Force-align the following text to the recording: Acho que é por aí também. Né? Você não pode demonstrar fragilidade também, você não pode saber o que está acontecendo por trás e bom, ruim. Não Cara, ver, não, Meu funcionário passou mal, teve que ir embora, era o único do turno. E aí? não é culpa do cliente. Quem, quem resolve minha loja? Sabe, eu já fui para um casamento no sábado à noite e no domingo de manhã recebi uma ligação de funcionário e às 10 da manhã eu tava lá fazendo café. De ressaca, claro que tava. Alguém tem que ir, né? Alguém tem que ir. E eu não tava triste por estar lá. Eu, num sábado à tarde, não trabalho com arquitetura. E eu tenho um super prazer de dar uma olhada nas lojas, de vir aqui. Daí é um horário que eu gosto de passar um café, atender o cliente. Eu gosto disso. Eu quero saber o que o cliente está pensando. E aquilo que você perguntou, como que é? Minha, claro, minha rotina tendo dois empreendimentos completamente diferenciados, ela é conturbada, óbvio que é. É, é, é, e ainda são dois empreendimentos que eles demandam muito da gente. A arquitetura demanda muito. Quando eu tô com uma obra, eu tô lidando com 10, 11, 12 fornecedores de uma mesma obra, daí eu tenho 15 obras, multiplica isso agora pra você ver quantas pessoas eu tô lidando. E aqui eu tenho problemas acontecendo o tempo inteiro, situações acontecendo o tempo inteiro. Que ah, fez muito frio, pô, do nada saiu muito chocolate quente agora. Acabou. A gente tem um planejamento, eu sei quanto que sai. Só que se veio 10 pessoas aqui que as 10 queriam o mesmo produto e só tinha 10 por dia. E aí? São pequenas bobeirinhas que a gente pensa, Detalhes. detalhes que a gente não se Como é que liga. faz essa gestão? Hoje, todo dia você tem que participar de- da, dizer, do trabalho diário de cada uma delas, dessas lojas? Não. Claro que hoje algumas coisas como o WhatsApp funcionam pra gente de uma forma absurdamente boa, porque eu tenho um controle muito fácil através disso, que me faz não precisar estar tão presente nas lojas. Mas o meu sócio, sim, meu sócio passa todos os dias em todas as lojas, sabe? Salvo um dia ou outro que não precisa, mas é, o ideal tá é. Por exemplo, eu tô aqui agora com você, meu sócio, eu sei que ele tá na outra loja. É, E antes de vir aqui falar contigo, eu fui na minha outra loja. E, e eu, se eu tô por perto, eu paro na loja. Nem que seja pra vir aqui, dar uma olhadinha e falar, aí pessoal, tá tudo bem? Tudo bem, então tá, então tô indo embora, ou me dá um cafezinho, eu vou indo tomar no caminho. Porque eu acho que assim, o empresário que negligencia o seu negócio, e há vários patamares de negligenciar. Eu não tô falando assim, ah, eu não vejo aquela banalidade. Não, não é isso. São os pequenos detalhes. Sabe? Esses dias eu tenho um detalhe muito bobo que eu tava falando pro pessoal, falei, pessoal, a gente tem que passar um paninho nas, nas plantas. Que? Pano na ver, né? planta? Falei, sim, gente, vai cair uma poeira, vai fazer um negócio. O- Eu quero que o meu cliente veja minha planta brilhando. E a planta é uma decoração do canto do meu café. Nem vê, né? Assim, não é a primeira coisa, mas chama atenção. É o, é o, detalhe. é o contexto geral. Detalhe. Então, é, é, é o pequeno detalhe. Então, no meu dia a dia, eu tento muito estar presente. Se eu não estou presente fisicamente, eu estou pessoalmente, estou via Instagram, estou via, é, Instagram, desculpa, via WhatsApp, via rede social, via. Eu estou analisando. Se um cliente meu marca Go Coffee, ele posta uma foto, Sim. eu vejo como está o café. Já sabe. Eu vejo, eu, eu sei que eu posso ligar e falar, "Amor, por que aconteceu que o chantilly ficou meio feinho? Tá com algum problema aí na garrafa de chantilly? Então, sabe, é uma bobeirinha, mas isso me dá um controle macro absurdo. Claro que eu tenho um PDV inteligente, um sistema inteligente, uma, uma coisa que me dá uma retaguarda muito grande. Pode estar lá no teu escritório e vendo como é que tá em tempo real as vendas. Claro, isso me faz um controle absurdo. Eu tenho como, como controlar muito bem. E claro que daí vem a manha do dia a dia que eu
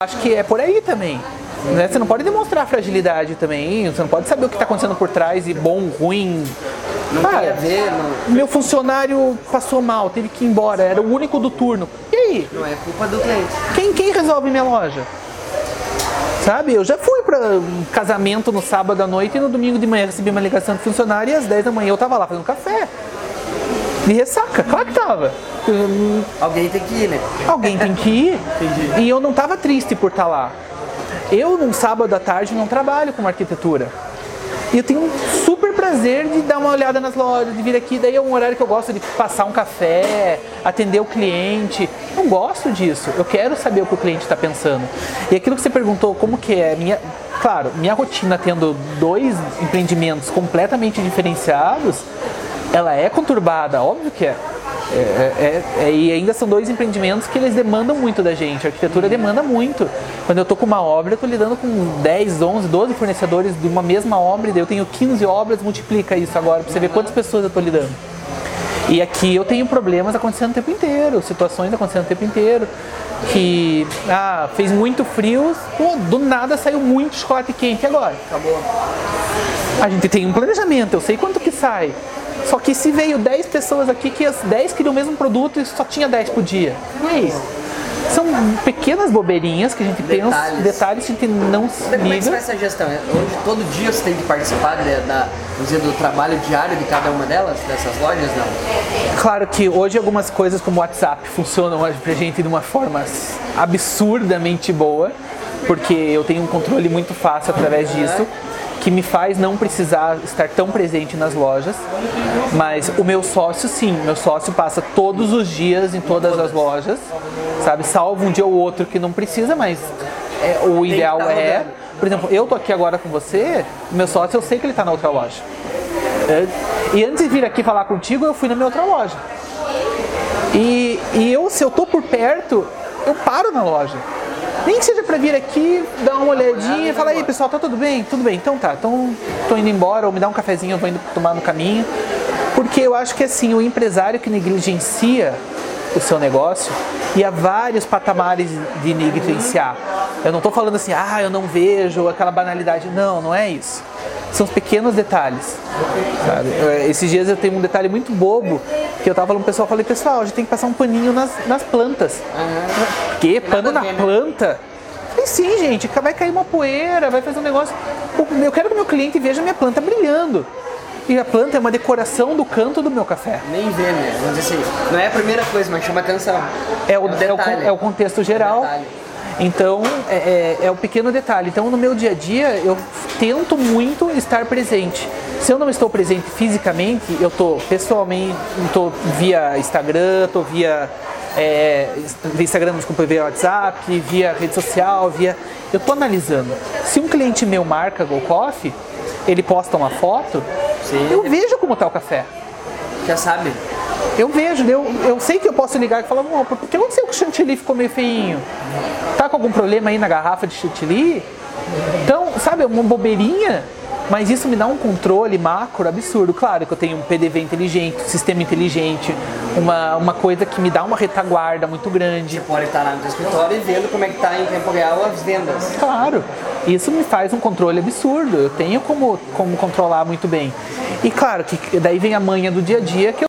Acho 0.00 0.16
que 0.18 0.32
é 0.32 0.44
por 0.44 0.60
aí 0.60 0.80
também. 0.80 1.20
Né? 1.74 1.88
Você 1.88 1.98
não 1.98 2.06
pode 2.06 2.22
demonstrar 2.22 2.64
fragilidade 2.68 3.34
também, 3.34 3.90
você 3.90 4.00
não 4.00 4.06
pode 4.06 4.28
saber 4.28 4.46
o 4.46 4.48
que 4.48 4.54
está 4.54 4.64
acontecendo 4.64 4.94
por 4.94 5.08
trás 5.08 5.48
e 5.48 5.52
bom, 5.52 5.88
ruim. 5.88 6.46
Não 7.12 7.20
Cara, 7.20 7.54
ver, 7.54 7.90
não, 7.90 8.32
Meu 8.32 8.46
funcionário 8.46 9.36
passou 9.50 9.82
mal, 9.82 10.08
teve 10.08 10.28
que 10.28 10.44
ir 10.44 10.46
embora, 10.46 10.84
era 10.84 11.02
o 11.02 11.12
único 11.12 11.40
do 11.40 11.50
turno. 11.50 11.88
E 12.12 12.16
aí? 12.16 12.48
não 12.52 12.64
é 12.64 12.76
culpa 12.76 13.08
do 13.08 13.18
cliente. 13.18 13.52
Quem, 13.74 13.92
quem 13.92 14.12
resolve 14.12 14.48
minha 14.50 14.62
loja? 14.62 15.02
Sabe, 16.44 16.74
eu 16.74 16.84
já 16.84 16.96
fui 16.96 17.22
para 17.22 17.58
um 17.58 17.84
casamento 17.92 18.52
no 18.52 18.62
sábado 18.62 19.02
à 19.02 19.06
noite 19.08 19.36
e 19.36 19.40
no 19.40 19.48
domingo 19.48 19.80
de 19.80 19.86
manhã 19.88 20.06
recebi 20.06 20.30
uma 20.30 20.40
ligação 20.40 20.76
de 20.76 20.82
funcionário 20.82 21.32
e 21.32 21.34
às 21.34 21.46
10 21.46 21.64
da 21.64 21.72
manhã 21.72 21.88
eu 21.88 21.98
tava 21.98 22.16
lá 22.16 22.28
fazendo 22.28 22.44
café. 22.44 22.86
De 24.06 24.12
ressaca, 24.12 24.62
claro 24.62 24.86
que 24.86 24.92
tava. 24.92 25.32
Alguém 26.40 26.68
tem 26.68 26.80
que 26.80 26.94
ir, 26.94 27.08
né? 27.08 27.20
Alguém 27.46 27.78
tem 27.78 27.94
que 27.94 28.08
ir. 28.08 28.38
E 28.98 29.08
eu 29.08 29.20
não 29.20 29.32
tava 29.32 29.56
triste 29.56 29.94
por 29.94 30.10
estar 30.10 30.26
lá. 30.26 30.50
Eu, 31.30 31.58
num 31.58 31.72
sábado 31.72 32.14
à 32.14 32.20
tarde, 32.20 32.54
não 32.54 32.66
trabalho 32.66 33.12
com 33.12 33.26
arquitetura. 33.26 33.88
E 34.72 34.78
eu 34.78 34.84
tenho 34.84 35.00
um 35.00 35.10
super 35.44 35.72
prazer 35.72 36.26
de 36.28 36.42
dar 36.42 36.58
uma 36.58 36.70
olhada 36.70 37.00
nas 37.00 37.14
lojas, 37.14 37.56
de 37.56 37.62
vir 37.62 37.74
aqui. 37.74 37.98
Daí 37.98 38.14
é 38.14 38.20
um 38.20 38.32
horário 38.32 38.54
que 38.54 38.62
eu 38.62 38.66
gosto 38.66 38.92
de 38.92 39.00
passar 39.00 39.46
um 39.46 39.52
café, 39.52 40.40
atender 40.62 41.00
o 41.00 41.06
cliente. 41.06 41.88
Eu 42.16 42.24
gosto 42.24 42.70
disso. 42.70 43.10
Eu 43.16 43.24
quero 43.24 43.56
saber 43.56 43.82
o 43.82 43.86
que 43.86 43.94
o 43.94 43.96
cliente 43.96 44.24
está 44.24 44.36
pensando. 44.36 44.86
E 45.30 45.36
aquilo 45.36 45.56
que 45.56 45.62
você 45.62 45.70
perguntou, 45.70 46.14
como 46.14 46.36
que 46.36 46.54
é? 46.54 46.76
Minha, 46.76 46.98
claro, 47.40 47.70
minha 47.76 47.94
rotina 47.94 48.36
tendo 48.36 48.74
dois 48.98 49.34
empreendimentos 49.62 50.28
completamente 50.28 51.00
diferenciados, 51.00 52.02
ela 52.72 52.94
é 52.94 53.08
conturbada, 53.08 53.82
óbvio 53.82 54.10
que 54.10 54.26
é. 54.26 54.36
É, 54.90 54.96
é, 54.96 55.84
é, 55.84 55.92
e 55.92 56.10
ainda 56.10 56.32
são 56.32 56.48
dois 56.48 56.70
empreendimentos 56.70 57.26
que 57.26 57.38
eles 57.38 57.54
demandam 57.54 57.94
muito 57.94 58.22
da 58.22 58.34
gente. 58.34 58.66
A 58.66 58.70
arquitetura 58.70 59.08
demanda 59.08 59.42
muito. 59.42 59.88
Quando 60.24 60.38
eu 60.38 60.44
tô 60.44 60.56
com 60.56 60.64
uma 60.64 60.80
obra, 60.80 61.14
eu 61.14 61.18
tô 61.18 61.26
lidando 61.26 61.56
com 61.56 62.00
10, 62.02 62.40
11, 62.40 62.68
12 62.68 62.94
fornecedores 62.94 63.60
de 63.60 63.68
uma 63.68 63.82
mesma 63.82 64.18
obra, 64.18 64.50
daí 64.50 64.62
eu 64.62 64.66
tenho 64.66 64.86
15 64.86 65.24
obras, 65.26 65.60
multiplica 65.60 66.16
isso 66.16 66.36
agora 66.38 66.62
pra 66.62 66.72
você 66.72 66.80
ver 66.80 66.88
quantas 66.88 67.12
pessoas 67.12 67.44
eu 67.44 67.50
tô 67.50 67.60
lidando. 67.60 67.90
E 68.88 69.02
aqui 69.02 69.36
eu 69.36 69.44
tenho 69.44 69.66
problemas 69.66 70.14
acontecendo 70.14 70.52
o 70.52 70.54
tempo 70.54 70.70
inteiro, 70.70 71.22
situações 71.22 71.72
acontecendo 71.72 72.04
o 72.04 72.08
tempo 72.08 72.24
inteiro. 72.24 72.66
Que 73.32 73.86
ah, 74.08 74.48
fez 74.54 74.70
muito 74.72 75.04
frio, 75.04 75.54
pô, 75.76 75.96
do 76.08 76.18
nada 76.18 76.56
saiu 76.56 76.78
muito 76.78 77.16
chocolate 77.16 77.52
quente 77.52 77.84
agora. 77.84 78.14
Acabou. 78.28 78.58
A 79.82 79.88
gente 79.90 80.08
tem 80.08 80.24
um 80.24 80.32
planejamento, 80.32 80.94
eu 80.94 81.00
sei 81.00 81.18
quanto 81.18 81.38
que 81.38 81.50
sai. 81.50 81.92
Só 82.48 82.58
que 82.58 82.74
se 82.74 82.90
veio 82.90 83.18
10 83.18 83.46
pessoas 83.46 83.88
aqui 83.88 84.10
que 84.10 84.24
as 84.24 84.36
10 84.44 84.72
queriam 84.72 84.92
o 84.92 84.94
mesmo 84.94 85.16
produto 85.16 85.60
e 85.60 85.66
só 85.66 85.84
tinha 85.84 86.08
10 86.08 86.30
por 86.30 86.42
dia. 86.42 86.74
E 87.02 87.06
aí? 87.06 87.32
São 88.10 88.24
pequenas 88.64 89.10
bobeirinhas 89.10 89.74
que 89.74 89.82
a 89.82 89.86
gente 89.86 90.02
pensa, 90.02 90.24
Detalhes. 90.30 90.62
detalhes 90.64 91.04
que 91.06 91.12
a 91.12 91.14
gente 91.14 91.26
não 91.28 91.68
se 91.68 91.82
Como 91.82 91.94
é 91.94 91.98
que 91.98 92.04
liga. 92.04 92.30
faz 92.30 92.48
essa 92.48 92.56
gestão? 92.56 92.86
Hoje, 92.86 93.38
todo 93.44 93.62
dia 93.72 93.92
você 93.92 94.02
tem 94.02 94.14
que 94.14 94.22
participar 94.22 94.76
de- 94.76 95.06
da, 95.06 95.28
dizer, 95.60 95.80
do 95.80 95.92
trabalho 95.98 96.38
diário 96.48 96.74
de 96.76 96.84
cada 96.84 97.10
uma 97.10 97.26
delas, 97.26 97.58
dessas 97.68 98.00
lojas? 98.00 98.30
Não. 98.34 99.20
Claro 99.20 99.46
que 99.46 99.68
hoje 99.68 99.98
algumas 99.98 100.30
coisas 100.30 100.58
como 100.62 100.78
o 100.78 100.80
WhatsApp 100.80 101.28
funcionam 101.28 101.78
pra 102.02 102.14
gente 102.14 102.40
de 102.40 102.48
uma 102.48 102.62
forma 102.62 103.04
absurdamente 103.58 104.72
boa, 104.72 105.12
porque 105.66 105.92
eu 105.92 106.24
tenho 106.24 106.42
um 106.42 106.46
controle 106.46 106.88
muito 106.88 107.12
fácil 107.12 107.52
através 107.54 107.92
disso, 107.94 108.26
que 108.80 108.90
me 108.90 109.02
faz 109.02 109.38
não 109.38 109.56
precisar 109.56 110.18
estar 110.24 110.48
tão 110.48 110.68
presente 110.70 111.16
nas 111.16 111.34
lojas. 111.34 111.76
Mas 112.52 112.90
o 112.98 113.04
meu 113.04 113.22
sócio, 113.22 113.68
sim, 113.68 113.92
meu 114.04 114.16
sócio 114.16 114.52
passa 114.52 114.82
todos 114.94 115.32
os 115.32 115.48
dias 115.48 115.94
em 115.94 116.00
todas 116.00 116.38
as 116.38 116.52
lojas, 116.52 116.98
sabe? 117.64 117.84
Salvo 117.86 118.24
um 118.24 118.32
dia 118.32 118.44
ou 118.44 118.52
outro 118.52 118.86
que 118.86 118.98
não 118.98 119.12
precisa, 119.12 119.54
mas 119.54 119.78
é, 120.42 120.66
o 120.66 120.84
ideal 120.84 121.18
tá 121.18 121.32
é. 121.32 121.66
Por 121.98 122.06
exemplo, 122.06 122.28
eu 122.30 122.46
tô 122.46 122.54
aqui 122.54 122.72
agora 122.72 122.96
com 122.96 123.08
você, 123.08 123.64
meu 123.90 124.06
sócio, 124.06 124.36
eu 124.36 124.42
sei 124.42 124.58
que 124.58 124.66
ele 124.66 124.72
tá 124.72 124.84
na 124.84 124.92
outra 124.92 125.10
loja. 125.10 125.42
É, 126.28 126.46
E 126.94 127.04
antes 127.04 127.24
de 127.24 127.28
vir 127.28 127.44
aqui 127.44 127.62
falar 127.62 127.84
contigo, 127.86 128.24
eu 128.24 128.32
fui 128.32 128.48
na 128.48 128.54
minha 128.54 128.66
outra 128.66 128.84
loja. 128.84 129.16
E, 130.54 131.00
e 131.14 131.32
eu, 131.32 131.50
se 131.50 131.62
eu 131.64 131.70
tô 131.70 131.84
por 131.84 132.02
perto, 132.02 132.66
eu 133.06 133.14
paro 133.14 133.50
na 133.50 133.62
loja. 133.62 133.96
Nem 134.68 134.78
que 134.78 134.84
seja 134.84 135.02
pra 135.02 135.16
vir 135.16 135.34
aqui, 135.34 135.82
dar 136.04 136.16
uma 136.16 136.26
olhadinha 136.26 136.90
e 136.90 136.92
falar, 136.92 137.12
aí 137.12 137.24
pessoal, 137.24 137.48
tá 137.48 137.58
tudo 137.58 137.74
bem? 137.74 138.04
Tudo 138.04 138.22
bem, 138.22 138.36
então 138.36 138.58
tá, 138.58 138.74
então 138.78 139.16
tô 139.48 139.56
indo 139.56 139.66
embora, 139.66 140.04
ou 140.04 140.12
me 140.12 140.20
dá 140.20 140.28
um 140.28 140.32
cafezinho, 140.34 140.72
eu 140.72 140.78
vou 140.78 140.90
indo 140.90 141.00
tomar 141.14 141.34
no 141.34 141.40
caminho. 141.40 141.86
Porque 142.54 142.82
eu 142.82 142.94
acho 142.94 143.14
que 143.14 143.24
assim, 143.24 143.54
o 143.54 143.62
empresário 143.62 144.20
que 144.20 144.28
negligencia 144.28 145.32
o 145.96 146.00
seu 146.00 146.18
negócio, 146.18 146.70
e 147.16 147.24
há 147.24 147.30
vários 147.30 147.86
patamares 147.86 148.50
de 148.82 148.92
negligenciar. 148.92 149.74
Eu 150.22 150.32
não 150.32 150.40
tô 150.42 150.50
falando 150.50 150.74
assim, 150.74 150.92
ah, 150.92 151.22
eu 151.22 151.30
não 151.30 151.44
vejo 151.44 152.06
aquela 152.06 152.30
banalidade. 152.30 152.88
Não, 152.88 153.22
não 153.22 153.34
é 153.34 153.48
isso. 153.48 153.82
São 154.34 154.44
os 154.44 154.52
pequenos 154.52 154.94
detalhes. 154.94 155.56
Sabe? 156.26 156.50
Esses 156.90 157.10
dias 157.10 157.26
eu 157.26 157.38
tenho 157.38 157.56
um 157.56 157.62
detalhe 157.62 157.88
muito 157.88 158.12
bobo 158.12 158.60
que 159.02 159.08
eu 159.10 159.14
tava 159.14 159.26
falando 159.28 159.42
pro 159.42 159.52
pessoal, 159.52 159.68
falei, 159.68 159.84
pessoal, 159.84 160.20
a 160.20 160.24
gente 160.24 160.34
tem 160.34 160.44
que 160.44 160.50
passar 160.50 160.66
um 160.66 160.72
paninho 160.72 161.12
nas, 161.12 161.30
nas 161.46 161.62
plantas. 161.62 162.20
Que? 163.20 163.40
Pano 163.40 163.70
na 163.72 163.80
ver, 163.80 163.92
né? 163.92 164.02
planta? 164.02 164.60
Falei, 165.10 165.26
sim, 165.26 165.58
gente, 165.58 165.88
vai 166.02 166.14
cair 166.14 166.30
uma 166.30 166.44
poeira, 166.44 167.10
vai 167.10 167.22
fazer 167.22 167.38
um 167.38 167.42
negócio. 167.42 167.74
O- 168.18 168.44
Eu 168.44 168.52
quero 168.52 168.68
que 168.68 168.74
o 168.74 168.76
meu 168.76 168.86
cliente 168.86 169.18
veja 169.18 169.40
minha 169.42 169.54
planta 169.54 169.80
brilhando. 169.80 170.46
E 171.08 171.18
a 171.18 171.24
planta 171.24 171.56
é 171.56 171.60
uma 171.60 171.70
decoração 171.70 172.36
do 172.36 172.44
canto 172.44 172.82
do 172.82 172.90
meu 172.90 173.04
café. 173.04 173.40
Nem 173.50 173.70
vê, 173.70 173.82
né? 173.84 174.12
Assim, 174.38 174.62
não 174.92 174.98
é 174.98 175.06
a 175.06 175.10
primeira 175.10 175.42
coisa, 175.46 175.70
mas 175.70 175.82
chama 175.82 176.00
atenção. 176.00 176.38
É 176.86 176.98
o, 176.98 177.06
é 177.08 177.32
o, 177.32 177.36
detalhe. 177.36 177.64
é 177.66 177.72
o 177.72 177.78
contexto 177.78 178.22
geral. 178.22 178.60
Detalhe. 178.60 178.84
Então, 179.40 179.82
é, 180.08 180.56
é, 180.60 180.66
é 180.66 180.70
o 180.70 180.76
pequeno 180.76 181.12
detalhe. 181.12 181.48
Então, 181.48 181.70
no 181.70 181.76
meu 181.76 181.94
dia 181.94 182.10
a 182.10 182.14
dia, 182.14 182.56
eu 182.64 182.76
tento 183.18 183.56
muito 183.56 184.10
estar 184.10 184.44
presente. 184.46 185.08
Se 185.40 185.52
eu 185.52 185.58
não 185.58 185.70
estou 185.70 185.88
presente 185.88 186.28
fisicamente, 186.30 187.04
eu 187.20 187.28
estou 187.28 187.60
pessoalmente, 187.68 188.36
estou 188.66 188.92
via 189.18 189.56
Instagram, 189.56 190.24
estou 190.24 190.42
via, 190.42 190.90
é, 191.36 191.88
Instagram, 192.38 192.74
desculpa, 192.74 193.06
via 193.06 193.24
WhatsApp, 193.24 194.00
via 194.00 194.32
rede 194.38 194.54
social, 194.54 195.08
via. 195.10 195.36
Eu 195.72 195.78
estou 195.78 195.94
analisando. 195.94 196.52
Se 196.84 196.98
um 196.98 197.06
cliente 197.06 197.46
meu 197.46 197.64
marca 197.64 198.04
Go 198.04 198.20
Coffee, 198.22 198.74
ele 199.26 199.42
posta 199.42 199.76
uma 199.76 199.90
foto, 199.90 200.42
Sim. 200.84 201.08
eu 201.10 201.22
vejo 201.22 201.58
como 201.58 201.74
está 201.74 201.86
o 201.86 201.90
café. 201.90 202.24
Já 203.06 203.16
sabe. 203.16 203.52
Eu 204.18 204.28
vejo, 204.28 204.64
eu, 204.64 204.84
eu 205.04 205.20
sei 205.20 205.38
que 205.38 205.48
eu 205.48 205.52
posso 205.52 205.78
ligar 205.78 206.00
e 206.02 206.06
falar, 206.06 206.22
"Amor, 206.22 206.44
por 206.44 206.58
que 206.68 206.76
aconteceu 206.76 207.04
que 207.04 207.10
o 207.10 207.14
chantilly 207.14 207.56
ficou 207.56 207.76
meio 207.76 207.88
feinho? 207.88 208.40
Tá 209.16 209.28
com 209.28 209.36
algum 209.36 209.52
problema 209.52 209.90
aí 209.90 209.98
na 209.98 210.08
garrafa 210.08 210.44
de 210.44 210.54
chantilly? 210.54 211.22
Então, 212.02 212.32
sabe, 212.40 212.62
é 212.64 212.66
uma 212.66 212.82
bobeirinha, 212.82 213.62
mas 214.10 214.30
isso 214.30 214.48
me 214.48 214.56
dá 214.56 214.66
um 214.66 214.76
controle 214.76 215.36
macro 215.38 215.88
absurdo. 215.88 216.32
Claro 216.34 216.66
que 216.66 216.72
eu 216.72 216.76
tenho 216.76 216.96
um 216.96 217.02
PDV 217.02 217.40
inteligente, 217.40 217.96
um 218.02 218.08
sistema 218.08 218.42
inteligente, 218.42 219.14
uma, 219.56 219.96
uma 219.96 220.14
coisa 220.14 220.46
que 220.46 220.60
me 220.60 220.70
dá 220.70 220.82
uma 220.82 220.96
retaguarda 220.96 221.66
muito 221.66 221.88
grande. 221.90 222.40
Pode 222.40 222.64
estar 222.66 222.82
lá 222.82 222.92
no 222.92 223.00
teu 223.00 223.08
escritório 223.10 223.56
e 223.56 223.60
vendo 223.60 223.90
como 223.90 224.04
é 224.04 224.08
que 224.08 224.18
tá 224.18 224.38
em 224.38 224.46
tempo 224.46 224.70
real 224.70 225.04
as 225.04 225.22
vendas. 225.22 225.76
Claro, 225.78 226.24
isso 226.66 226.90
me 226.90 227.04
faz 227.04 227.32
um 227.32 227.38
controle 227.38 227.78
absurdo. 227.80 228.36
Eu 228.36 228.50
tenho 228.50 228.80
como, 228.80 229.18
como 229.34 229.56
controlar 229.56 230.04
muito 230.04 230.26
bem. 230.26 230.52
E 231.04 231.10
claro 231.10 231.44
que 231.44 231.78
daí 231.78 231.98
vem 231.98 232.14
a 232.14 232.20
manha 232.20 232.50
do 232.50 232.60
dia 232.62 232.78
a 232.78 232.80
dia 232.80 233.12
que 233.12 233.24
eu 233.24 233.26